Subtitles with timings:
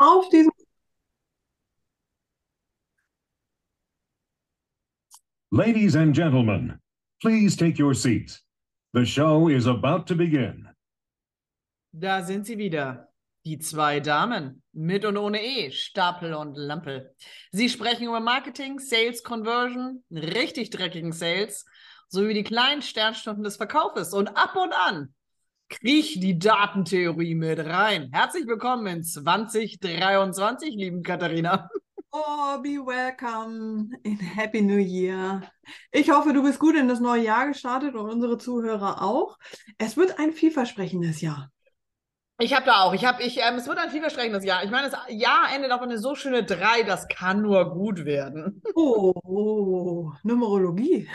[0.00, 0.50] auf diesem
[5.52, 6.80] Ladies and gentlemen,
[7.20, 8.40] please take your seats.
[8.92, 10.68] The show is about to begin.
[11.92, 13.08] Da sind sie wieder.
[13.44, 14.62] Die zwei Damen.
[14.72, 15.70] Mit und ohne E.
[15.70, 17.14] Stapel und Lampel.
[17.50, 21.64] Sie sprechen über Marketing, Sales, Conversion, richtig dreckigen Sales,
[22.08, 24.12] sowie die kleinen Sternstunden des Verkaufes.
[24.12, 25.14] Und ab und an
[25.70, 28.10] kriecht die Datentheorie mit rein.
[28.12, 31.70] Herzlich willkommen in 2023, lieben Katharina.
[32.10, 35.42] Oh, be welcome in Happy New Year.
[35.92, 39.38] Ich hoffe, du bist gut in das neue Jahr gestartet und unsere Zuhörer auch.
[39.78, 41.52] Es wird ein vielversprechendes Jahr.
[42.42, 42.94] Ich habe da auch.
[42.94, 44.64] Ich habe, ich, ähm, es wird ein vielversprechendes Jahr.
[44.64, 48.62] Ich meine, das Jahr endet auf eine so schöne 3, das kann nur gut werden.
[48.74, 51.06] Oh, oh Numerologie.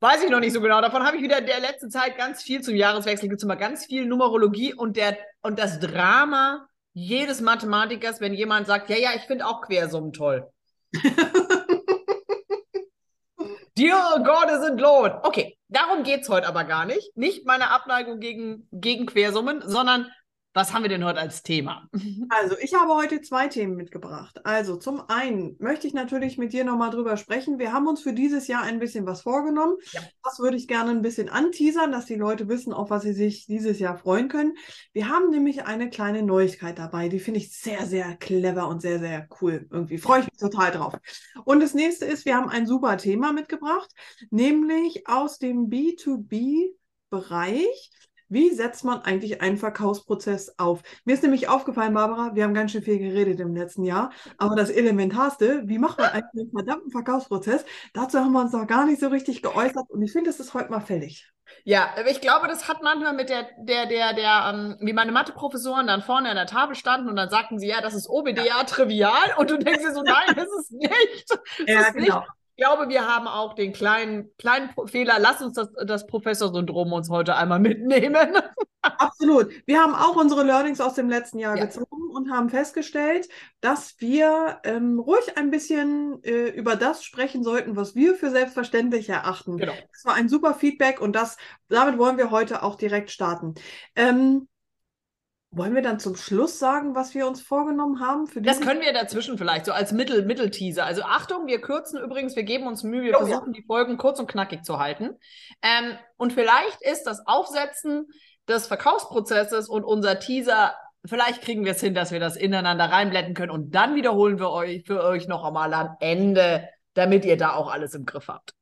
[0.00, 0.80] Weiß ich noch nicht so genau.
[0.80, 3.54] Davon habe ich wieder in der letzten Zeit ganz viel zum Jahreswechsel gibt es immer
[3.54, 9.10] ganz viel Numerologie und der und das Drama jedes Mathematikers, wenn jemand sagt, ja, ja,
[9.14, 10.50] ich finde auch Quersummen toll.
[13.76, 15.24] Dear God is in Lord.
[15.24, 17.16] Okay, darum geht es heute aber gar nicht.
[17.16, 20.10] Nicht meine Abneigung gegen, gegen Quersummen, sondern
[20.54, 21.88] was haben wir denn heute als Thema?
[22.30, 24.44] Also, ich habe heute zwei Themen mitgebracht.
[24.46, 27.58] Also, zum einen möchte ich natürlich mit dir nochmal drüber sprechen.
[27.58, 29.76] Wir haben uns für dieses Jahr ein bisschen was vorgenommen.
[29.92, 30.00] Ja.
[30.22, 33.46] Das würde ich gerne ein bisschen anteasern, dass die Leute wissen, auf was sie sich
[33.46, 34.54] dieses Jahr freuen können.
[34.92, 37.08] Wir haben nämlich eine kleine Neuigkeit dabei.
[37.08, 39.66] Die finde ich sehr, sehr clever und sehr, sehr cool.
[39.70, 40.94] Irgendwie freue ich mich total drauf.
[41.44, 43.90] Und das nächste ist, wir haben ein super Thema mitgebracht,
[44.30, 47.90] nämlich aus dem B2B-Bereich
[48.34, 50.82] wie setzt man eigentlich einen Verkaufsprozess auf?
[51.04, 54.56] Mir ist nämlich aufgefallen, Barbara, wir haben ganz schön viel geredet im letzten Jahr, aber
[54.56, 57.64] das Elementarste, wie macht man eigentlich einen verdammten Verkaufsprozess?
[57.94, 60.52] Dazu haben wir uns noch gar nicht so richtig geäußert und ich finde, das ist
[60.52, 61.30] heute mal fällig.
[61.62, 65.86] Ja, ich glaube, das hat manchmal mit der, der, der, der, ähm, wie meine Matheprofessoren
[65.86, 68.64] dann vorne an der Tafel standen und dann sagten sie, ja, das ist OBDA ja.
[68.64, 71.30] trivial und du denkst dir so, nein, das ist nicht.
[71.30, 72.20] Das ja, ist genau.
[72.20, 72.28] Nicht.
[72.56, 75.16] Ich glaube, wir haben auch den kleinen, kleinen Fehler.
[75.18, 78.28] Lass uns das, das Professor-Syndrom uns heute einmal mitnehmen.
[78.80, 79.50] Absolut.
[79.66, 81.64] Wir haben auch unsere Learnings aus dem letzten Jahr ja.
[81.64, 83.28] gezogen und haben festgestellt,
[83.60, 89.08] dass wir ähm, ruhig ein bisschen äh, über das sprechen sollten, was wir für selbstverständlich
[89.08, 89.56] erachten.
[89.56, 89.72] Genau.
[89.92, 91.36] Das war ein super Feedback und das,
[91.68, 93.54] damit wollen wir heute auch direkt starten.
[93.96, 94.46] Ähm,
[95.56, 98.26] wollen wir dann zum Schluss sagen, was wir uns vorgenommen haben?
[98.26, 100.84] Für das können wir dazwischen vielleicht, so als Mittel, Mittelteaser.
[100.84, 103.60] Also Achtung, wir kürzen übrigens, wir geben uns Mühe, wir oh, versuchen ja.
[103.60, 105.10] die Folgen kurz und knackig zu halten.
[105.62, 108.06] Ähm, und vielleicht ist das Aufsetzen
[108.48, 113.34] des Verkaufsprozesses und unser Teaser, vielleicht kriegen wir es hin, dass wir das ineinander reinblenden
[113.34, 117.54] können und dann wiederholen wir euch für euch noch einmal am Ende, damit ihr da
[117.54, 118.54] auch alles im Griff habt.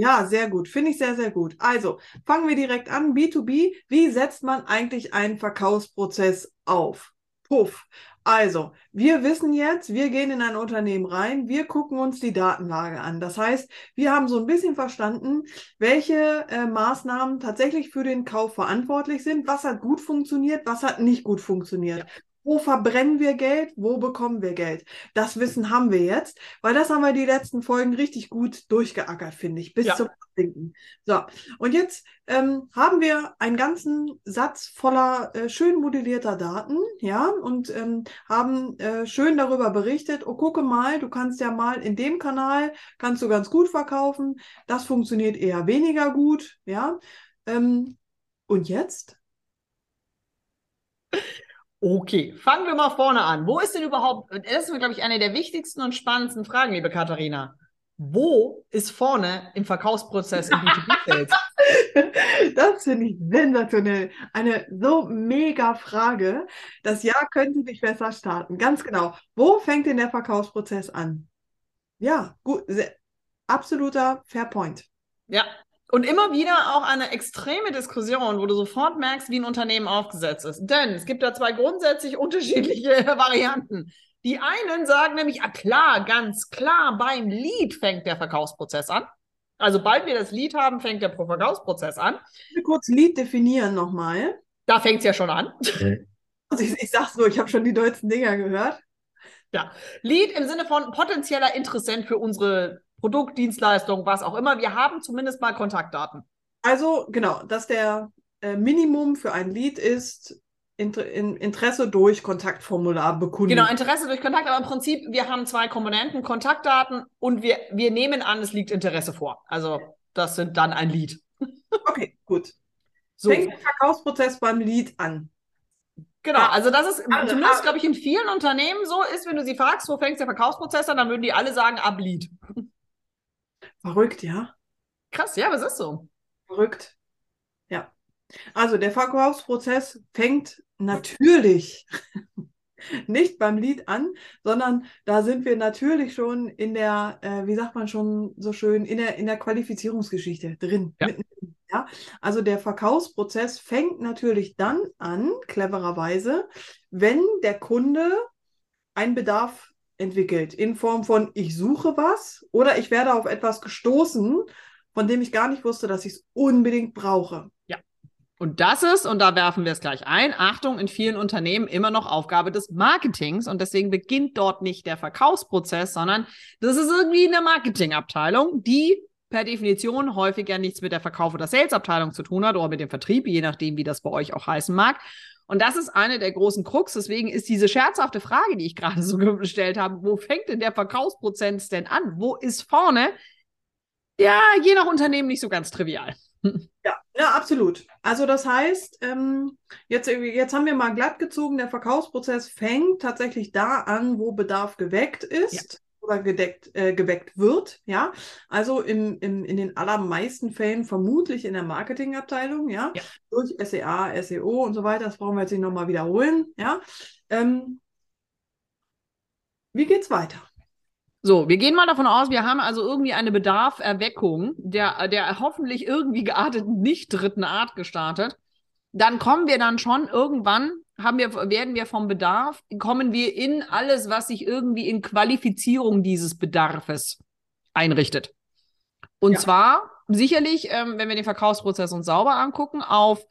[0.00, 0.68] Ja, sehr gut.
[0.68, 1.56] Finde ich sehr, sehr gut.
[1.58, 3.14] Also, fangen wir direkt an.
[3.14, 3.74] B2B.
[3.88, 7.12] Wie setzt man eigentlich einen Verkaufsprozess auf?
[7.48, 7.84] Puff.
[8.22, 13.00] Also, wir wissen jetzt, wir gehen in ein Unternehmen rein, wir gucken uns die Datenlage
[13.00, 13.20] an.
[13.20, 15.42] Das heißt, wir haben so ein bisschen verstanden,
[15.78, 21.00] welche äh, Maßnahmen tatsächlich für den Kauf verantwortlich sind, was hat gut funktioniert, was hat
[21.00, 22.06] nicht gut funktioniert.
[22.48, 23.74] Wo verbrennen wir Geld?
[23.76, 24.86] Wo bekommen wir Geld?
[25.12, 29.34] Das Wissen haben wir jetzt, weil das haben wir die letzten Folgen richtig gut durchgeackert,
[29.34, 29.96] finde ich, bis ja.
[29.96, 30.72] zum Denken.
[31.04, 31.24] So,
[31.58, 37.68] und jetzt ähm, haben wir einen ganzen Satz voller äh, schön modellierter Daten, ja, und
[37.68, 42.18] ähm, haben äh, schön darüber berichtet, oh, gucke mal, du kannst ja mal in dem
[42.18, 46.98] Kanal, kannst du ganz gut verkaufen, das funktioniert eher weniger gut, ja.
[47.44, 47.98] Ähm,
[48.46, 49.18] und jetzt?
[51.80, 53.46] Okay, fangen wir mal vorne an.
[53.46, 56.90] Wo ist denn überhaupt, das ist, glaube ich, eine der wichtigsten und spannendsten Fragen, liebe
[56.90, 57.54] Katharina.
[57.96, 61.30] Wo ist vorne im Verkaufsprozess im B2B-Sales?
[62.54, 64.10] das finde ich sensationell.
[64.32, 66.46] Eine so mega Frage.
[66.82, 68.56] Das Jahr könnte nicht besser starten.
[68.56, 69.16] Ganz genau.
[69.34, 71.28] Wo fängt denn der Verkaufsprozess an?
[71.98, 72.62] Ja, gut.
[73.48, 74.84] Absoluter Fairpoint.
[75.26, 75.44] Ja,
[75.90, 80.44] und immer wieder auch eine extreme Diskussion, wo du sofort merkst, wie ein Unternehmen aufgesetzt
[80.44, 80.66] ist.
[80.66, 83.92] Denn es gibt da zwei grundsätzlich unterschiedliche Varianten.
[84.24, 89.04] Die einen sagen nämlich, ah klar, ganz klar, beim Lead fängt der Verkaufsprozess an.
[89.56, 92.18] Also, bald wir das Lead haben, fängt der Verkaufsprozess an.
[92.64, 94.38] Kurz Lead definieren nochmal.
[94.66, 95.52] Da fängt es ja schon an.
[96.50, 98.80] Also ich, ich sag's nur, ich habe schon die deutschen Dinger gehört.
[99.52, 99.70] Ja,
[100.00, 104.58] Lead im Sinne von potenzieller Interessent für unsere Produkt, Dienstleistung, was auch immer.
[104.58, 106.22] Wir haben zumindest mal Kontaktdaten.
[106.62, 108.10] Also genau, dass der
[108.40, 110.40] äh, Minimum für ein Lead ist,
[110.76, 113.50] Inter in Interesse durch Kontaktformular bekunden.
[113.50, 117.90] Genau, Interesse durch Kontakt, aber im Prinzip, wir haben zwei Komponenten, Kontaktdaten und wir, wir
[117.90, 119.42] nehmen an, es liegt Interesse vor.
[119.48, 119.80] Also
[120.14, 121.20] das sind dann ein Lead.
[121.70, 122.54] Okay, gut.
[123.16, 123.28] So.
[123.28, 125.28] Fängt der Verkaufsprozess beim Lead an?
[126.22, 127.62] Genau, also das ist Also, zumindest, ah.
[127.62, 130.88] glaube ich, in vielen Unternehmen so ist, wenn du sie fragst, wo fängt der Verkaufsprozess
[130.88, 132.28] an, dann würden die alle sagen, ab Lead.
[133.92, 134.54] Verrückt, ja.
[135.10, 136.08] Krass, ja, was ist so?
[136.46, 136.96] Verrückt.
[137.68, 137.92] Ja.
[138.54, 141.86] Also der Verkaufsprozess fängt natürlich
[143.06, 144.12] nicht beim Lied an,
[144.44, 148.84] sondern da sind wir natürlich schon in der, äh, wie sagt man schon so schön,
[148.84, 150.94] in der, in der Qualifizierungsgeschichte drin.
[151.00, 151.06] Ja.
[151.08, 151.86] mittendrin, ja.
[152.20, 156.48] Also der Verkaufsprozess fängt natürlich dann an, clevererweise,
[156.90, 158.10] wenn der Kunde
[158.94, 164.42] einen Bedarf entwickelt in Form von ich suche was oder ich werde auf etwas gestoßen,
[164.94, 167.50] von dem ich gar nicht wusste, dass ich es unbedingt brauche.
[168.40, 171.90] Und das ist, und da werfen wir es gleich ein, Achtung, in vielen Unternehmen immer
[171.90, 173.48] noch Aufgabe des Marketings.
[173.48, 176.26] Und deswegen beginnt dort nicht der Verkaufsprozess, sondern
[176.60, 181.48] das ist irgendwie eine Marketingabteilung, die per Definition häufig ja nichts mit der Verkauf- oder
[181.48, 184.46] Salesabteilung zu tun hat oder mit dem Vertrieb, je nachdem, wie das bei euch auch
[184.46, 185.00] heißen mag.
[185.48, 186.92] Und das ist eine der großen Krux.
[186.92, 190.72] Deswegen ist diese scherzhafte Frage, die ich gerade so gestellt habe, wo fängt denn der
[190.72, 192.02] Verkaufsprozess denn an?
[192.16, 193.10] Wo ist vorne?
[194.20, 196.14] Ja, je nach Unternehmen nicht so ganz trivial.
[196.84, 197.84] Ja, ja, absolut.
[198.00, 199.58] Also das heißt, ähm,
[199.88, 204.78] jetzt, jetzt haben wir mal glatt gezogen, der Verkaufsprozess fängt tatsächlich da an, wo Bedarf
[204.78, 207.80] geweckt ist oder gedeckt, äh, geweckt wird.
[207.84, 208.12] Ja,
[208.48, 213.02] also im, im, in den allermeisten Fällen vermutlich in der Marketingabteilung, ja, Ja.
[213.30, 215.04] durch SEA, SEO und so weiter.
[215.04, 216.46] Das brauchen wir jetzt nicht nochmal wiederholen.
[216.56, 216.80] Ja,
[217.30, 217.80] ähm,
[219.72, 220.38] wie geht's weiter?
[221.22, 225.86] So, wir gehen mal davon aus, wir haben also irgendwie eine Bedarferweckung der, der hoffentlich
[225.86, 228.38] irgendwie gearteten, nicht dritten Art gestartet.
[228.92, 233.62] Dann kommen wir dann schon irgendwann, haben wir, werden wir vom Bedarf, kommen wir in
[233.62, 237.18] alles, was sich irgendwie in Qualifizierung dieses Bedarfes
[237.74, 238.34] einrichtet.
[239.20, 239.38] Und Ja.
[239.38, 243.24] zwar sicherlich, ähm, wenn wir den Verkaufsprozess uns sauber angucken, auf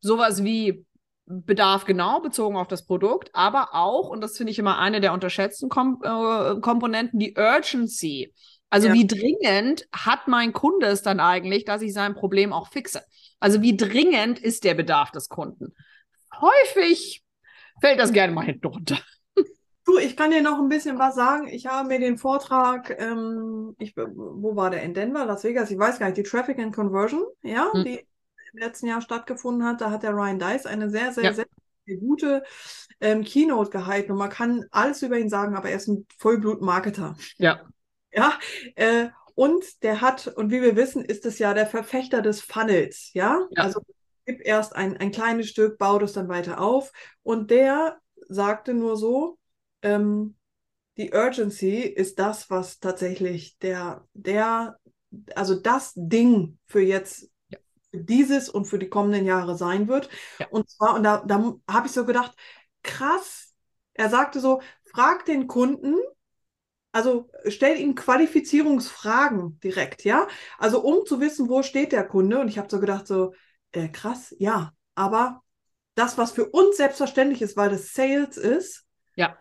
[0.00, 0.84] sowas wie
[1.26, 5.12] Bedarf genau bezogen auf das Produkt, aber auch, und das finde ich immer eine der
[5.12, 8.34] unterschätzten Kom äh, Komponenten, die Urgency.
[8.70, 8.94] Also Ja.
[8.94, 13.02] wie dringend hat mein Kunde es dann eigentlich, dass ich sein Problem auch fixe?
[13.38, 15.74] Also wie dringend ist der Bedarf des Kunden?
[16.40, 17.22] Häufig
[17.80, 18.98] fällt das gerne mal hinten runter.
[19.84, 21.48] Du, ich kann dir noch ein bisschen was sagen.
[21.48, 24.82] Ich habe mir den Vortrag, ähm, ich, wo war der?
[24.82, 27.84] In Denver, Las Vegas, ich weiß gar nicht, die Traffic and Conversion, ja, Hm.
[27.84, 27.98] die
[28.52, 29.80] im letzten Jahr stattgefunden hat.
[29.80, 31.32] Da hat der Ryan Dice eine sehr, sehr, Ja.
[31.32, 31.46] sehr
[31.98, 32.44] gute
[33.00, 37.16] ähm, Keynote gehalten und man kann alles über ihn sagen, aber er ist ein Vollblut-Marketer.
[37.38, 37.62] Ja.
[38.12, 38.34] Ja,
[38.76, 43.10] äh, und der hat, und wie wir wissen, ist es ja der Verfechter des Funnels,
[43.14, 43.40] ja?
[43.50, 43.64] Ja.
[43.64, 43.80] Also
[44.26, 46.92] gib erst ein, ein kleines Stück, bau das dann weiter auf.
[47.22, 47.98] Und der
[48.28, 49.38] sagte nur so,
[49.82, 50.36] ähm,
[50.96, 54.78] die Urgency ist das, was tatsächlich der, der,
[55.34, 57.58] also das Ding für jetzt, Ja.
[57.90, 60.08] für dieses und für die kommenden Jahre sein wird.
[60.38, 60.46] Ja.
[60.50, 62.36] Und zwar, und da, da habe ich so gedacht,
[62.82, 63.54] krass,
[63.94, 65.96] er sagte so, frag den Kunden,
[66.92, 70.28] also stell ihm Qualifizierungsfragen direkt, ja?
[70.58, 72.38] Also um zu wissen, wo steht der Kunde.
[72.38, 73.32] Und ich habe so gedacht, so,
[73.72, 75.42] äh, krass, ja, aber
[75.94, 78.86] das, was für uns selbstverständlich ist, weil das Sales ist,
[79.16, 79.36] Ja.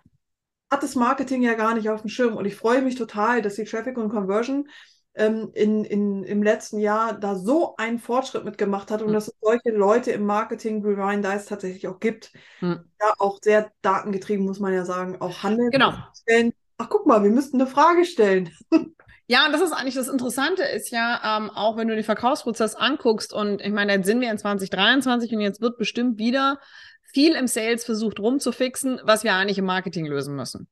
[0.69, 2.35] hat das Marketing ja gar nicht auf dem Schirm.
[2.35, 4.69] Und ich freue mich total, dass die Traffic und Conversion
[5.13, 9.13] ähm, in, in, im letzten Jahr da so einen Fortschritt mitgemacht hat und Mhm.
[9.13, 12.31] dass es solche Leute im Marketing Ryan Dice tatsächlich auch gibt.
[12.61, 12.85] Mhm.
[13.01, 15.71] Ja, auch sehr datengetrieben, muss man ja sagen, auch handeln.
[15.71, 15.93] Genau.
[16.77, 18.49] Ach, guck mal, wir müssten eine Frage stellen.
[19.31, 22.75] Ja, und das ist eigentlich das Interessante, ist ja, ähm, auch wenn du den Verkaufsprozess
[22.75, 26.59] anguckst, und ich meine, jetzt sind wir in 2023 und jetzt wird bestimmt wieder
[27.13, 30.67] viel im Sales versucht rumzufixen, was wir eigentlich im Marketing lösen müssen.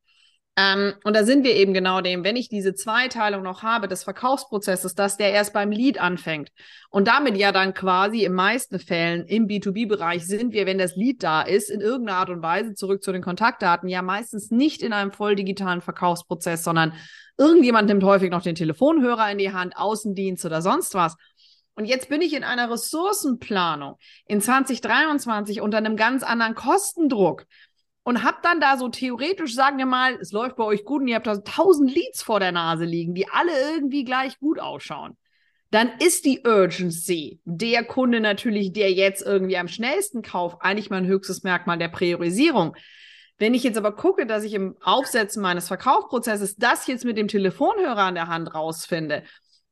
[0.60, 4.04] Ähm, und da sind wir eben genau dem, wenn ich diese Zweiteilung noch habe des
[4.04, 6.50] Verkaufsprozesses, dass der erst beim Lead anfängt
[6.90, 11.24] und damit ja dann quasi in meisten Fällen im B2B-Bereich sind wir, wenn das Lead
[11.24, 14.92] da ist, in irgendeiner Art und Weise zurück zu den Kontaktdaten, ja meistens nicht in
[14.92, 16.92] einem voll digitalen Verkaufsprozess, sondern
[17.38, 21.16] irgendjemand nimmt häufig noch den Telefonhörer in die Hand, Außendienst oder sonst was.
[21.76, 27.46] Und jetzt bin ich in einer Ressourcenplanung in 2023 unter einem ganz anderen Kostendruck
[28.10, 31.08] und habe dann da so theoretisch, sagen wir mal, es läuft bei euch gut und
[31.08, 35.16] ihr habt da tausend Leads vor der Nase liegen, die alle irgendwie gleich gut ausschauen.
[35.70, 41.06] Dann ist die Urgency der Kunde natürlich, der jetzt irgendwie am schnellsten kauft, eigentlich mein
[41.06, 42.76] höchstes Merkmal der Priorisierung.
[43.38, 47.28] Wenn ich jetzt aber gucke, dass ich im Aufsetzen meines Verkaufsprozesses das jetzt mit dem
[47.28, 49.22] Telefonhörer an der Hand rausfinde,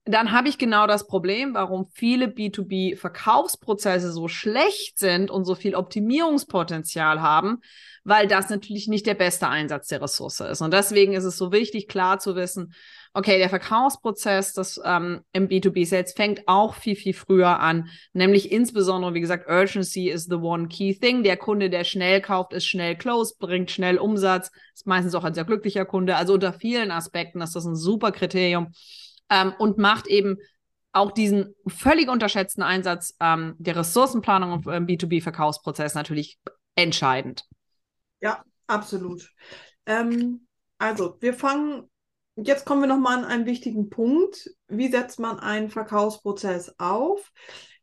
[0.08, 5.76] dann habe ich genau das Problem, warum viele B2B-Verkaufsprozesse so schlecht sind und so viel
[5.76, 7.62] Optimierungspotenzial haben,
[8.08, 10.62] weil das natürlich nicht der beste Einsatz der Ressource ist.
[10.62, 12.74] Und deswegen ist es so wichtig, klar zu wissen,
[13.14, 17.90] okay, der Verkaufsprozess das, ähm, im B2B-Sales fängt auch viel, viel früher an.
[18.14, 21.24] Nämlich insbesondere, wie gesagt, Urgency is the one key thing.
[21.24, 25.34] Der Kunde, der schnell kauft, ist schnell closed, bringt schnell Umsatz, ist meistens auch ein
[25.34, 26.16] sehr glücklicher Kunde.
[26.16, 28.72] Also unter vielen Aspekten ist das ein super Kriterium
[29.30, 30.38] ähm, und macht eben
[30.94, 36.40] auch diesen völlig unterschätzten Einsatz ähm, der Ressourcenplanung im B2B-Verkaufsprozess natürlich
[36.76, 37.44] entscheidend.
[38.22, 39.32] Ja, absolut.
[39.86, 40.48] Ähm,
[40.78, 41.90] also, wir fangen
[42.38, 44.50] jetzt kommen wir nochmal an einen wichtigen Punkt.
[44.68, 47.32] Wie setzt man einen Verkaufsprozess auf?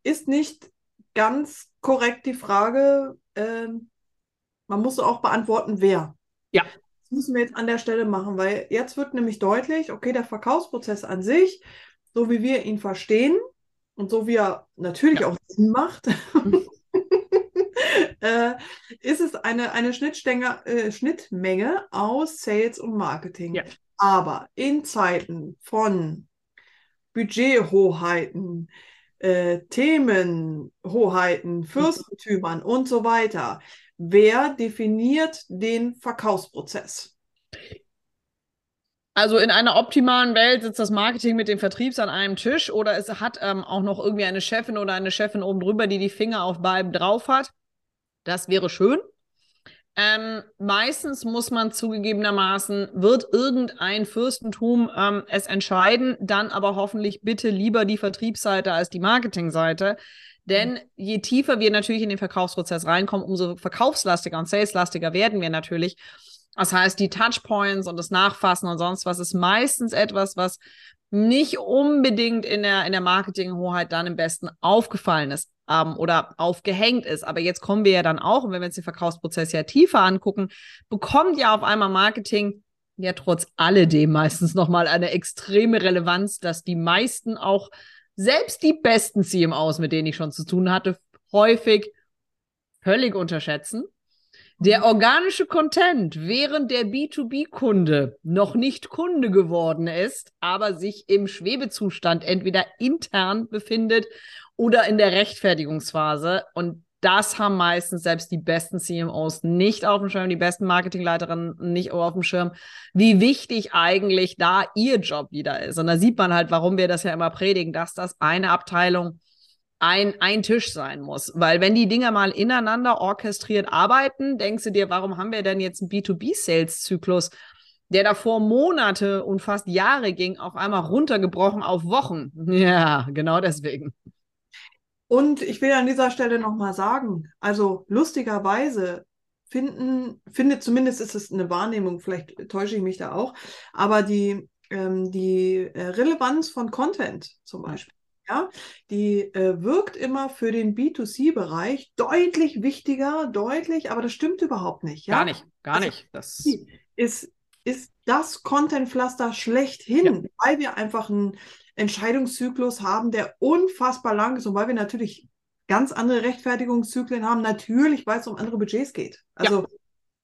[0.02, 0.70] Ist nicht
[1.14, 3.68] ganz korrekt die Frage, äh,
[4.66, 6.16] man muss auch beantworten, wer.
[6.52, 6.64] Ja.
[7.02, 10.24] Das müssen wir jetzt an der Stelle machen, weil jetzt wird nämlich deutlich, okay, der
[10.24, 11.62] Verkaufsprozess an sich,
[12.14, 13.38] so wie wir ihn verstehen
[13.94, 15.28] und so wie er natürlich ja.
[15.28, 16.08] auch Sinn macht,
[18.24, 18.54] äh,
[19.00, 23.54] ist es eine, eine äh, Schnittmenge aus Sales und Marketing.
[23.54, 23.64] Ja.
[23.98, 26.26] Aber in Zeiten von
[27.12, 28.70] Budgethoheiten,
[29.18, 33.60] äh, Themenhoheiten, Fürstentümern und so weiter,
[33.98, 37.16] wer definiert den Verkaufsprozess?
[39.16, 42.98] Also in einer optimalen Welt sitzt das Marketing mit dem Vertriebs an einem Tisch oder
[42.98, 46.08] es hat ähm, auch noch irgendwie eine Chefin oder eine Chefin oben drüber, die die
[46.08, 47.52] Finger auf beiden drauf hat.
[48.24, 48.98] Das wäre schön.
[49.96, 57.48] Ähm, meistens muss man zugegebenermaßen, wird irgendein Fürstentum ähm, es entscheiden, dann aber hoffentlich bitte
[57.48, 59.96] lieber die Vertriebsseite als die Marketingseite.
[60.46, 65.48] Denn je tiefer wir natürlich in den Verkaufsprozess reinkommen, umso verkaufslastiger und saleslastiger werden wir
[65.48, 65.96] natürlich.
[66.56, 70.58] Das heißt, die Touchpoints und das Nachfassen und sonst was ist meistens etwas, was
[71.10, 77.06] nicht unbedingt in der, in der Marketinghoheit dann im besten aufgefallen ist ähm, oder aufgehängt
[77.06, 77.24] ist.
[77.24, 80.00] Aber jetzt kommen wir ja dann auch, und wenn wir uns den Verkaufsprozess ja tiefer
[80.00, 80.48] angucken,
[80.88, 82.62] bekommt ja auf einmal Marketing
[82.96, 87.70] ja trotz alledem meistens nochmal eine extreme Relevanz, dass die meisten auch,
[88.16, 90.96] selbst die besten CMOs, mit denen ich schon zu tun hatte,
[91.32, 91.92] häufig
[92.80, 93.84] völlig unterschätzen.
[94.58, 94.84] Der mhm.
[94.84, 102.64] organische Content, während der B2B-Kunde noch nicht Kunde geworden ist, aber sich im Schwebezustand entweder
[102.78, 104.06] intern befindet
[104.56, 106.44] oder in der Rechtfertigungsphase.
[106.54, 111.56] Und das haben meistens selbst die besten CMOs nicht auf dem Schirm, die besten Marketingleiterinnen
[111.58, 112.52] nicht auf dem Schirm,
[112.94, 115.78] wie wichtig eigentlich da ihr Job wieder ist.
[115.78, 119.20] Und da sieht man halt, warum wir das ja immer predigen, dass das eine Abteilung
[119.80, 121.30] ein, ein Tisch sein muss.
[121.34, 125.60] Weil wenn die Dinger mal ineinander orchestriert arbeiten, denkst du dir, warum haben wir denn
[125.60, 127.28] jetzt einen B2B-Sales-Zyklus,
[127.90, 132.32] der davor Monate und fast Jahre ging, auf einmal runtergebrochen auf Wochen?
[132.50, 133.92] Ja, genau deswegen.
[135.14, 139.06] Und ich will an dieser Stelle nochmal sagen, also lustigerweise
[139.44, 143.32] finden, findet zumindest ist es eine Wahrnehmung, vielleicht täusche ich mich da auch,
[143.72, 147.94] aber die, ähm, die äh, Relevanz von Content zum Beispiel,
[148.28, 148.50] ja,
[148.90, 155.06] die äh, wirkt immer für den B2C-Bereich deutlich wichtiger, deutlich, aber das stimmt überhaupt nicht.
[155.06, 155.18] Ja?
[155.18, 156.08] Gar nicht, gar also, nicht.
[156.10, 156.44] Das
[156.96, 160.30] ist, ist das Content-Pflaster schlechthin, ja.
[160.44, 161.38] weil wir einfach ein
[161.76, 165.28] Entscheidungszyklus haben, der unfassbar lang ist und weil wir natürlich
[165.66, 169.22] ganz andere Rechtfertigungszyklen haben, natürlich, weil es um andere Budgets geht.
[169.34, 169.68] Also ja.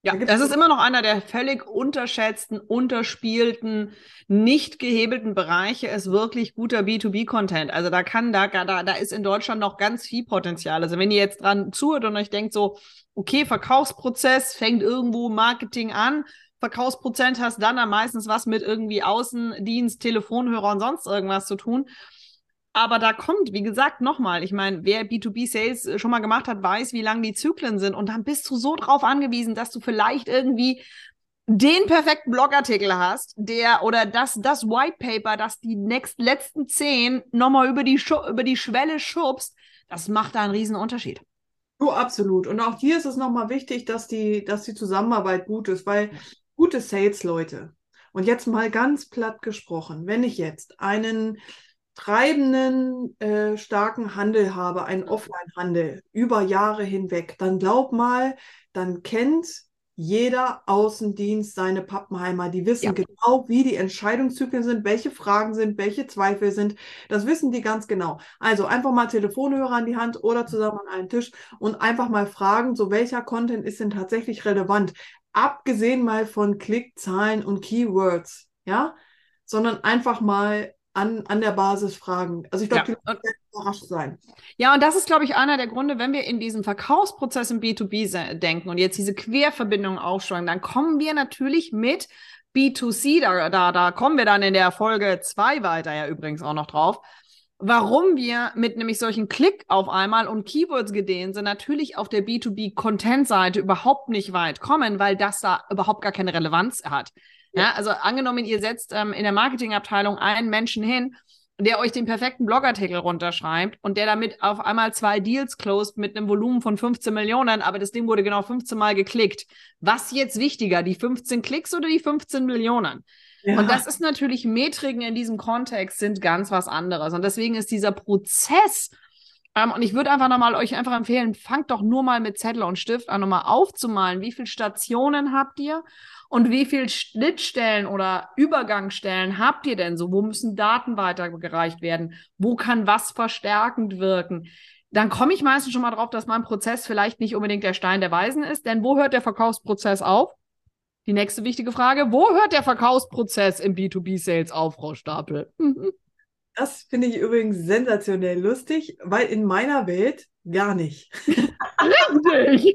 [0.03, 3.93] Ja, da das ist immer noch einer der völlig unterschätzten, unterspielten,
[4.29, 7.71] nicht gehebelten Bereiche, ist wirklich guter B2B-Content.
[7.71, 10.83] Also da kann, da, da, da ist in Deutschland noch ganz viel Potenzial.
[10.83, 12.79] Also wenn ihr jetzt dran zuhört und euch denkt so,
[13.15, 16.25] okay, Verkaufsprozess fängt irgendwo Marketing an,
[16.61, 21.89] Verkaufsprozent hast, dann am meistens was mit irgendwie Außendienst, Telefonhörer und sonst irgendwas zu tun.
[22.73, 26.93] Aber da kommt, wie gesagt, nochmal, ich meine, wer B2B-Sales schon mal gemacht hat, weiß,
[26.93, 27.95] wie lang die Zyklen sind.
[27.95, 30.83] Und dann bist du so drauf angewiesen, dass du vielleicht irgendwie
[31.47, 37.23] den perfekten Blogartikel hast, der oder das, das White Paper, das die next, letzten zehn
[37.33, 39.57] nochmal über die, über die Schwelle schubst,
[39.89, 41.21] das macht da einen riesen Unterschied.
[41.81, 42.47] Oh, absolut.
[42.47, 46.11] Und auch hier ist es nochmal wichtig, dass die, dass die Zusammenarbeit gut ist, weil
[46.61, 47.75] gute Sales-Leute,
[48.13, 51.39] und jetzt mal ganz platt gesprochen, wenn ich jetzt einen
[51.95, 58.37] treibenden, äh, starken Handel habe, einen Offline-Handel über Jahre hinweg, dann glaub mal,
[58.75, 59.47] dann kennt
[59.97, 62.51] jeder Außendienst seine Pappenheimer.
[62.51, 62.93] Die wissen ja.
[62.93, 66.75] genau, wie die Entscheidungszyklen sind, welche Fragen sind, welche Zweifel sind.
[67.09, 68.19] Das wissen die ganz genau.
[68.39, 72.27] Also einfach mal Telefonhörer an die Hand oder zusammen an einen Tisch und einfach mal
[72.27, 74.95] fragen, so welcher Content ist denn tatsächlich relevant
[75.33, 78.95] abgesehen mal von Klickzahlen und Keywords, ja,
[79.45, 82.45] sondern einfach mal an, an der Basis fragen.
[82.51, 83.15] Also ich glaube, Ja,
[83.53, 84.19] überrascht sein.
[84.57, 87.61] Ja, und das ist, glaube ich, einer der Gründe, wenn wir in diesen Verkaufsprozess im
[87.61, 92.09] B2B se- denken und jetzt diese Querverbindungen aufschlagen, dann kommen wir natürlich mit
[92.53, 96.55] B2C, da, da, da kommen wir dann in der Folge 2 weiter ja übrigens auch
[96.55, 96.99] noch drauf,
[97.61, 102.27] warum wir mit nämlich solchen Klick auf einmal und Keywords gedehnt sind, natürlich auf der
[102.27, 107.11] B2B-Content-Seite überhaupt nicht weit kommen, weil das da überhaupt gar keine Relevanz hat.
[107.53, 111.17] Ja, also angenommen, ihr setzt ähm, in der Marketingabteilung einen Menschen hin,
[111.59, 116.17] der euch den perfekten Blogartikel runterschreibt und der damit auf einmal zwei Deals closed mit
[116.17, 119.47] einem Volumen von 15 Millionen, aber das Ding wurde genau 15 Mal geklickt.
[119.81, 123.05] Was jetzt wichtiger, die 15 Klicks oder die 15 Millionen?
[123.45, 127.15] Und das ist natürlich, Metriken in diesem Kontext sind ganz was anderes.
[127.15, 128.91] Und deswegen ist dieser Prozess,
[129.55, 132.63] ähm, und ich würde einfach nochmal euch einfach empfehlen, fangt doch nur mal mit Zettel
[132.63, 135.83] und Stift an, nochmal aufzumalen, wie viele Stationen habt ihr
[136.29, 140.13] und wie viele Schnittstellen oder Übergangsstellen habt ihr denn so?
[140.13, 142.15] Wo müssen Daten weitergereicht werden?
[142.39, 144.49] Wo kann was verstärkend wirken?
[144.93, 148.01] Dann komme ich meistens schon mal drauf, dass mein Prozess vielleicht nicht unbedingt der Stein
[148.01, 150.31] der Weisen ist, denn wo hört der Verkaufsprozess auf?
[151.07, 155.53] Die nächste wichtige Frage, wo hört der Verkaufsprozess im B2B-Sales auf, Frau Stapel?
[156.57, 161.11] Das finde ich übrigens sensationell lustig, weil in meiner Welt gar nicht.
[161.81, 162.75] Richtig.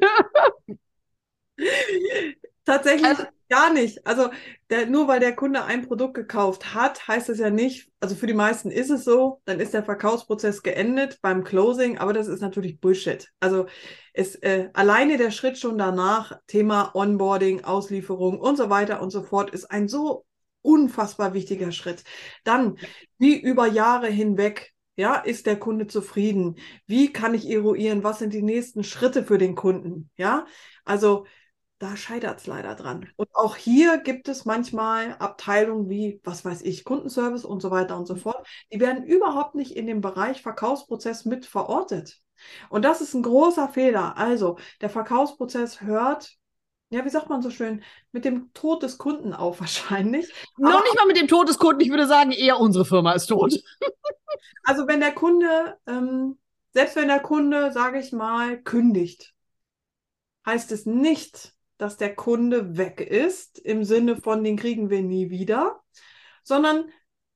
[2.66, 4.06] Tatsächlich Also- gar nicht.
[4.06, 4.30] Also
[4.70, 8.28] der, nur weil der Kunde ein Produkt gekauft hat, heißt es ja nicht, also für
[8.28, 12.42] die meisten ist es so, dann ist der Verkaufsprozess geendet beim Closing, aber das ist
[12.42, 13.30] natürlich Bullshit.
[13.40, 13.68] Also
[14.14, 19.24] es äh, alleine der Schritt schon danach, Thema Onboarding, Auslieferung und so weiter und so
[19.24, 20.26] fort, ist ein so
[20.62, 22.04] unfassbar wichtiger Schritt.
[22.44, 22.78] Dann,
[23.18, 26.56] wie über Jahre hinweg, ja, ist der Kunde zufrieden?
[26.88, 30.10] Wie kann ich eruieren, was sind die nächsten Schritte für den Kunden?
[30.18, 30.46] Ja,
[30.86, 31.26] also
[31.80, 33.10] da scheitert es leider dran.
[33.18, 37.98] Und auch hier gibt es manchmal Abteilungen wie, was weiß ich, Kundenservice und so weiter
[37.98, 38.48] und so fort.
[38.72, 42.20] Die werden überhaupt nicht in dem Bereich Verkaufsprozess mit verortet.
[42.70, 44.18] Und das ist ein großer Fehler.
[44.18, 46.38] Also der Verkaufsprozess hört,
[46.90, 50.34] ja, wie sagt man so schön, mit dem Tod des Kunden auf wahrscheinlich.
[50.58, 53.28] Noch nicht mal mit dem Tod des Kunden, ich würde sagen, eher unsere Firma ist
[53.28, 53.54] tot.
[54.68, 56.40] Also wenn der Kunde, ähm,
[56.74, 59.34] selbst wenn der Kunde, sage ich mal, kündigt,
[60.46, 65.30] heißt es nicht, dass der Kunde weg ist, im Sinne von, den kriegen wir nie
[65.30, 65.82] wieder,
[66.44, 66.86] sondern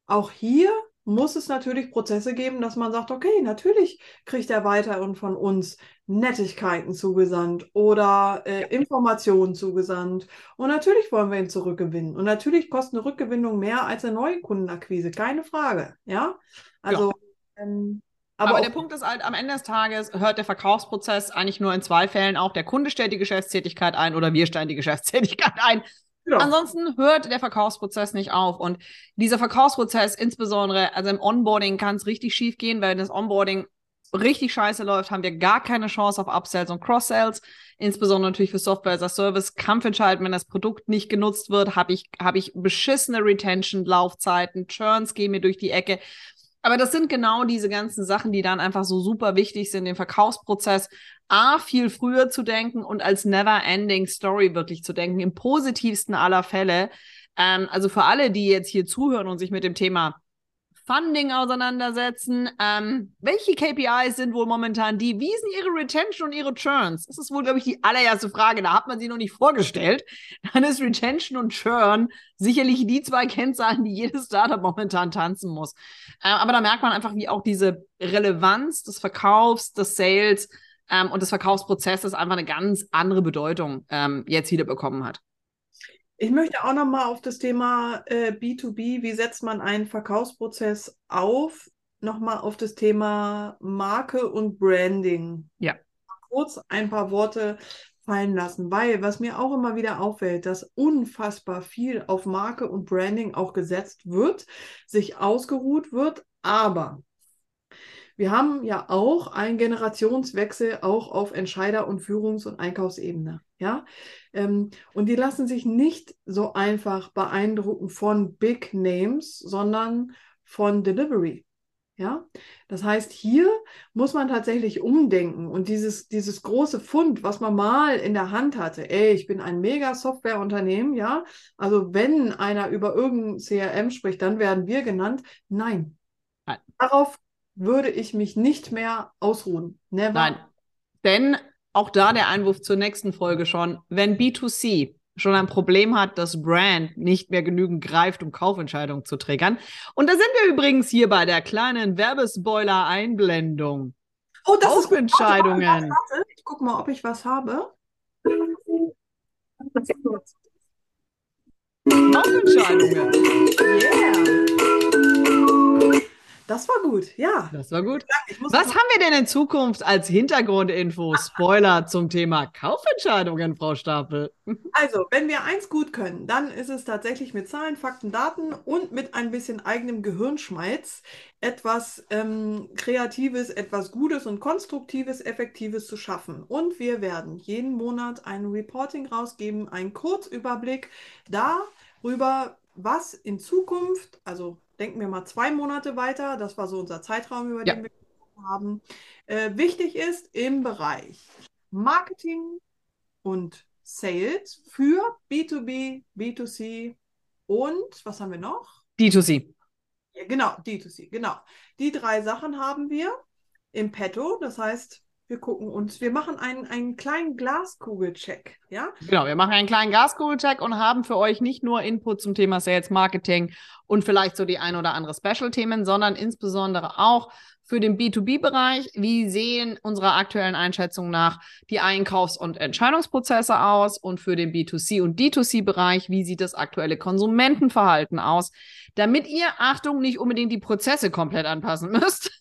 [0.06, 0.72] auch hier
[1.10, 5.78] muss es natürlich Prozesse geben, dass man sagt, okay, natürlich kriegt er weiterhin von uns
[6.06, 10.28] Nettigkeiten zugesandt oder äh, Informationen zugesandt.
[10.56, 12.16] Und natürlich wollen wir ihn zurückgewinnen.
[12.16, 15.96] Und natürlich kostet eine Rückgewinnung mehr als eine neue Kundenakquise, keine Frage.
[16.06, 16.38] Ja,
[16.82, 17.12] also,
[17.58, 18.02] ähm,
[18.40, 21.74] Aber, aber, der Punkt ist halt, am Ende des Tages hört der Verkaufsprozess eigentlich nur
[21.74, 22.54] in zwei Fällen auf.
[22.54, 25.84] Der Kunde stellt die Geschäftstätigkeit ein oder wir stellen die Geschäftstätigkeit ein.
[26.24, 26.38] genau.
[26.38, 28.62] Ansonsten hört der Verkaufsprozess nicht auf.
[28.62, 28.78] Und
[29.18, 33.68] dieser Verkaufsprozess, insbesondere, also im Onboarding kann es richtig schief gehen, weil wenn das Onboarding
[34.14, 37.42] richtig scheiße läuft, haben wir gar keine Chance auf Upsells und Cross-Sells.
[37.78, 39.56] Insbesondere natürlich für Software as a Service.
[39.56, 45.32] Kampfentscheidend, wenn das Produkt nicht genutzt wird, habe ich, habe ich beschissene Retention-Laufzeiten, Churns gehen
[45.32, 46.00] mir durch die Ecke.
[46.62, 49.96] Aber das sind genau diese ganzen Sachen, die dann einfach so super wichtig sind, den
[49.96, 50.90] Verkaufsprozess
[51.30, 56.44] A, viel früher zu denken und als never-ending Story wirklich zu denken, im positivsten aller
[56.44, 56.90] Fälle.
[57.38, 60.16] Ähm, also für alle, die jetzt hier zuhören und sich mit dem Thema
[60.90, 65.20] Funding auseinandersetzen, ähm, welche KPIs sind wohl momentan die?
[65.20, 67.06] Wie sind ihre Retention und ihre Churns?
[67.06, 68.64] Das ist wohl, glaube ich, die allererste Frage.
[68.64, 70.04] Da hat man sie noch nicht vorgestellt.
[70.54, 75.74] Dann ist Retention und Churn sicherlich die zwei Kennzahlen, die jedes Startup momentan tanzen muss.
[76.24, 80.50] Äh, aber da merkt man einfach, wie auch diese Relevanz des Verkaufs, des Sales
[80.90, 85.22] ähm, und des Verkaufsprozesses einfach eine ganz andere Bedeutung ähm, jetzt wieder bekommen hat.
[86.22, 91.70] Ich möchte auch nochmal auf das Thema äh, B2B, wie setzt man einen Verkaufsprozess auf,
[92.02, 95.50] nochmal auf das Thema Marke und Branding.
[95.60, 95.76] Ja.
[96.30, 97.58] Kurz ein paar Worte
[98.06, 102.84] fallen lassen, weil was mir auch immer wieder auffällt, dass unfassbar viel auf Marke und
[102.84, 104.46] Branding auch gesetzt wird,
[104.88, 107.02] sich ausgeruht wird, aber
[108.20, 113.40] wir haben ja auch einen Generationswechsel auch auf Entscheider- und Führungs- und Einkaufsebene.
[113.60, 113.86] Ja,
[114.34, 120.12] ähm, und die lassen sich nicht so einfach beeindrucken von Big Names, sondern
[120.44, 121.46] von Delivery.
[121.96, 122.26] Ja,
[122.68, 123.50] das heißt, hier
[123.94, 128.58] muss man tatsächlich umdenken und dieses, dieses große Fund, was man mal in der Hand
[128.58, 131.24] hatte, ey, ich bin ein mega Softwareunternehmen, ja,
[131.56, 135.24] also wenn einer über irgendein CRM spricht, dann werden wir genannt.
[135.48, 135.98] Nein,
[136.46, 136.60] Nein.
[136.78, 137.18] darauf
[137.60, 139.80] würde ich mich nicht mehr ausruhen.
[139.90, 140.14] Never.
[140.14, 140.36] Nein.
[141.04, 141.38] Denn
[141.74, 146.42] auch da der Einwurf zur nächsten Folge schon, wenn B2C schon ein Problem hat, dass
[146.42, 149.60] Brand nicht mehr genügend greift, um Kaufentscheidungen zu triggern.
[149.94, 153.94] Und da sind wir übrigens hier bei der kleinen Werbespoiler-Einblendung.
[154.46, 155.62] Oh, das Kaufentscheidungen.
[155.62, 157.74] ist Warte, warte, Ich guck mal, ob ich was habe.
[162.14, 163.12] Kaufentscheidungen.
[163.62, 164.49] Yeah.
[166.50, 167.48] Das war gut, ja.
[167.54, 168.04] Das war gut.
[168.50, 174.34] Was haben wir denn in Zukunft als Hintergrundinfo, Spoiler zum Thema Kaufentscheidungen, Frau Stapel?
[174.72, 178.92] Also, wenn wir eins gut können, dann ist es tatsächlich mit Zahlen, Fakten, Daten und
[178.92, 181.04] mit ein bisschen eigenem Gehirnschmalz
[181.40, 186.42] etwas ähm, Kreatives, etwas Gutes und Konstruktives, Effektives zu schaffen.
[186.48, 190.90] Und wir werden jeden Monat ein Reporting rausgeben, einen Kurzüberblick
[191.30, 197.02] darüber, was in Zukunft, also denken wir mal zwei Monate weiter, das war so unser
[197.02, 197.76] Zeitraum, über Ja.
[197.76, 198.82] den wir gesprochen haben,
[199.28, 201.28] äh, wichtig ist im Bereich
[201.72, 202.60] Marketing
[203.24, 206.96] und Sales für B2B, B2C
[207.48, 208.84] und was haben wir noch?
[209.00, 209.54] D2C.
[210.14, 211.36] Ja, genau, D2C, genau.
[211.80, 213.14] Die drei Sachen haben wir
[213.72, 214.38] im Petto.
[214.40, 218.90] Das heißt, wir gucken uns, wir machen einen, einen kleinen Glaskugelcheck, ja?
[219.08, 222.60] Genau, wir machen einen kleinen Gaskugelcheck und haben für euch nicht nur Input zum Thema
[222.60, 223.54] Sales Marketing
[223.86, 227.32] und vielleicht so die ein oder andere Special-Themen, sondern insbesondere auch
[227.70, 228.90] für den B2B-Bereich.
[228.96, 234.00] Wie sehen unserer aktuellen Einschätzung nach die Einkaufs- und Entscheidungsprozesse aus?
[234.00, 238.52] Und für den B2C- und D2C-Bereich, wie sieht das aktuelle Konsumentenverhalten aus?
[238.96, 242.32] Damit ihr, Achtung, nicht unbedingt die Prozesse komplett anpassen müsst,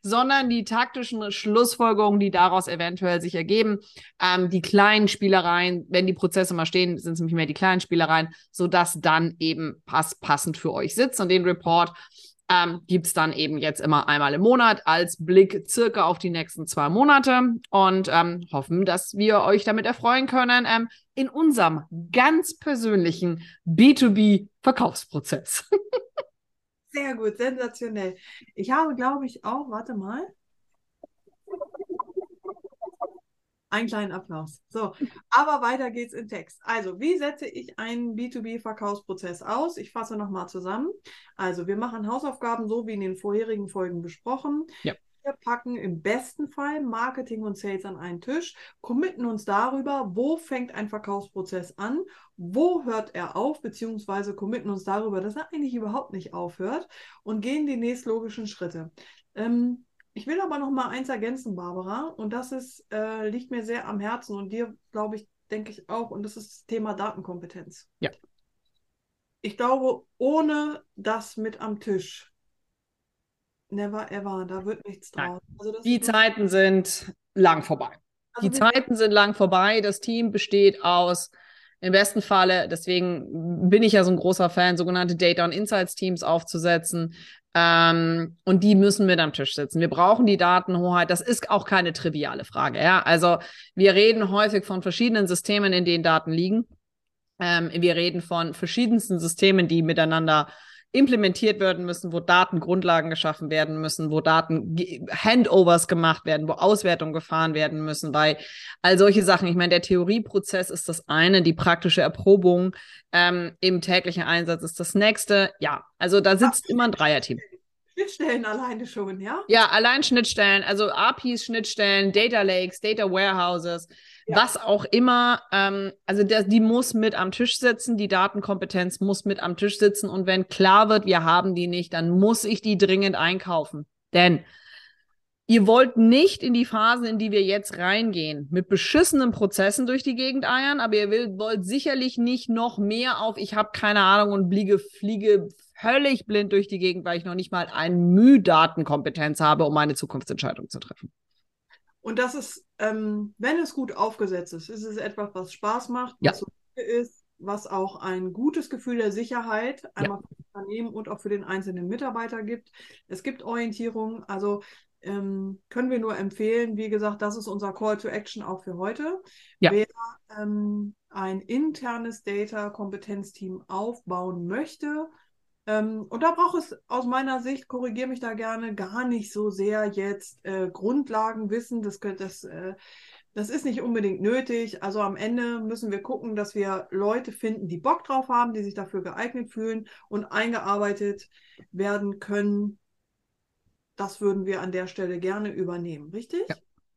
[0.00, 3.78] sondern die taktischen Schlussfolgerungen, die daraus eventuell sich ergeben,
[4.22, 7.82] ähm, die kleinen Spielereien, wenn die Prozesse mal stehen, sind es nämlich mehr die kleinen
[7.82, 11.20] Spielereien, sodass dann eben pass passend für euch sitzt.
[11.20, 11.92] Und den Report
[12.52, 16.30] ähm, gibt es dann eben jetzt immer einmal im Monat als Blick circa auf die
[16.30, 21.82] nächsten zwei Monate und ähm, hoffen, dass wir euch damit erfreuen können ähm, in unserem
[22.12, 25.70] ganz persönlichen B2B-Verkaufsprozess.
[26.90, 28.16] Sehr gut, sensationell.
[28.54, 30.20] Ich habe, glaube ich, auch, warte mal.
[33.72, 34.60] Einen kleinen Applaus.
[34.68, 34.92] So,
[35.30, 36.60] aber weiter geht's im Text.
[36.62, 39.78] Also, wie setze ich einen B2B-Verkaufsprozess aus?
[39.78, 40.90] Ich fasse nochmal zusammen.
[41.36, 44.66] Also, wir machen Hausaufgaben so wie in den vorherigen Folgen besprochen.
[44.82, 44.92] Ja.
[45.24, 50.36] Wir packen im besten Fall Marketing und Sales an einen Tisch, committen uns darüber, wo
[50.36, 52.02] fängt ein Verkaufsprozess an,
[52.36, 56.88] wo hört er auf, beziehungsweise committen uns darüber, dass er eigentlich überhaupt nicht aufhört
[57.22, 58.90] und gehen die nächstlogischen Schritte.
[59.34, 63.64] Ähm, ich will aber noch mal eins ergänzen, Barbara, und das ist, äh, liegt mir
[63.64, 66.94] sehr am Herzen und dir, glaube ich, denke ich auch, und das ist das Thema
[66.94, 67.88] Datenkompetenz.
[68.00, 68.10] Ja.
[69.40, 72.30] Ich glaube, ohne das mit am Tisch,
[73.70, 75.40] never ever, da wird nichts draus.
[75.58, 77.90] Also Die Zeiten sind lang vorbei.
[78.34, 79.80] also Die Zeiten sind lang vorbei.
[79.80, 81.30] Das Team besteht aus,
[81.82, 85.96] im besten Falle, deswegen bin ich ja so ein großer Fan, sogenannte Data und Insights
[85.96, 87.14] Teams aufzusetzen.
[87.54, 89.80] Ähm, und die müssen mit am Tisch sitzen.
[89.80, 91.10] Wir brauchen die Datenhoheit.
[91.10, 92.78] Das ist auch keine triviale Frage.
[92.78, 93.02] Ja?
[93.02, 93.38] Also
[93.74, 96.66] wir reden häufig von verschiedenen Systemen, in denen Daten liegen.
[97.40, 100.48] Ähm, wir reden von verschiedensten Systemen, die miteinander
[100.92, 104.76] implementiert werden müssen, wo Datengrundlagen geschaffen werden müssen, wo Daten
[105.10, 108.36] Handovers gemacht werden, wo Auswertungen gefahren werden müssen, bei
[108.82, 109.48] all solche Sachen.
[109.48, 112.76] Ich meine, der Theorieprozess ist das eine, die praktische Erprobung
[113.12, 115.52] ähm, im täglichen Einsatz ist das nächste.
[115.60, 117.38] Ja, also da sitzt immer ein Dreierteam.
[117.94, 119.42] Schnittstellen alleine schon, ja?
[119.48, 123.88] Ja, allein Schnittstellen, also APIs, Schnittstellen, Data Lakes, Data Warehouses,
[124.26, 124.36] Ja.
[124.36, 125.42] was auch immer.
[125.52, 129.78] Ähm, also der, die muss mit am Tisch sitzen, die Datenkompetenz muss mit am Tisch
[129.78, 130.08] sitzen.
[130.08, 133.86] Und wenn klar wird, wir haben die nicht, dann muss ich die dringend einkaufen.
[134.14, 134.44] Denn
[135.46, 140.02] ihr wollt nicht in die Phasen, in die wir jetzt reingehen, mit beschissenen Prozessen durch
[140.02, 144.00] die Gegend eiern, aber ihr will, wollt sicherlich nicht noch mehr auf, ich habe keine
[144.00, 145.48] Ahnung und fliege, fliege
[145.82, 149.76] völlig blind durch die Gegend, weil ich noch nicht mal ein Müh Datenkompetenz habe, um
[149.76, 151.12] eine Zukunftsentscheidung zu treffen.
[152.00, 156.16] Und das ist, ähm, wenn es gut aufgesetzt ist, ist es etwas, was Spaß macht,
[156.20, 156.30] Ja.
[156.30, 161.08] was solide ist, was auch ein gutes Gefühl der Sicherheit einmal für das Unternehmen und
[161.08, 162.70] auch für den einzelnen Mitarbeiter gibt.
[163.08, 164.62] Es gibt Orientierung, also
[165.00, 166.76] ähm, können wir nur empfehlen.
[166.76, 169.20] Wie gesagt, das ist unser Call to Action auch für heute.
[169.58, 169.72] Ja.
[169.72, 169.86] Wer
[170.38, 175.08] ähm, ein internes Data-Kompetenzteam aufbauen möchte,
[175.66, 179.50] ähm, und da braucht es aus meiner Sicht, korrigiere mich da gerne, gar nicht so
[179.50, 181.82] sehr jetzt äh, Grundlagenwissen.
[181.82, 182.74] Das, das, äh,
[183.34, 184.82] das ist nicht unbedingt nötig.
[184.82, 188.64] Also am Ende müssen wir gucken, dass wir Leute finden, die Bock drauf haben, die
[188.64, 191.28] sich dafür geeignet fühlen und eingearbeitet
[191.70, 192.78] werden können.
[193.94, 196.42] Das würden wir an der Stelle gerne übernehmen, richtig?
[196.48, 196.56] Ja.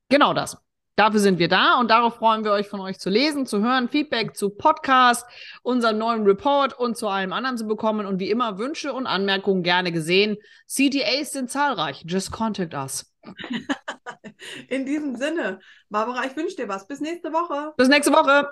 [0.10, 0.58] Genau das.
[0.96, 3.90] Dafür sind wir da und darauf freuen wir euch von euch zu lesen, zu hören,
[3.90, 5.26] Feedback zu Podcast,
[5.62, 8.06] unseren neuen Report und zu allem anderen zu bekommen.
[8.06, 10.38] Und wie immer Wünsche und Anmerkungen gerne gesehen.
[10.68, 12.06] CTAs sind zahlreich.
[12.08, 13.14] Just contact us.
[14.70, 16.88] In diesem Sinne, Barbara, ich wünsche dir was.
[16.88, 17.74] Bis nächste Woche.
[17.76, 18.48] Bis nächste Woche.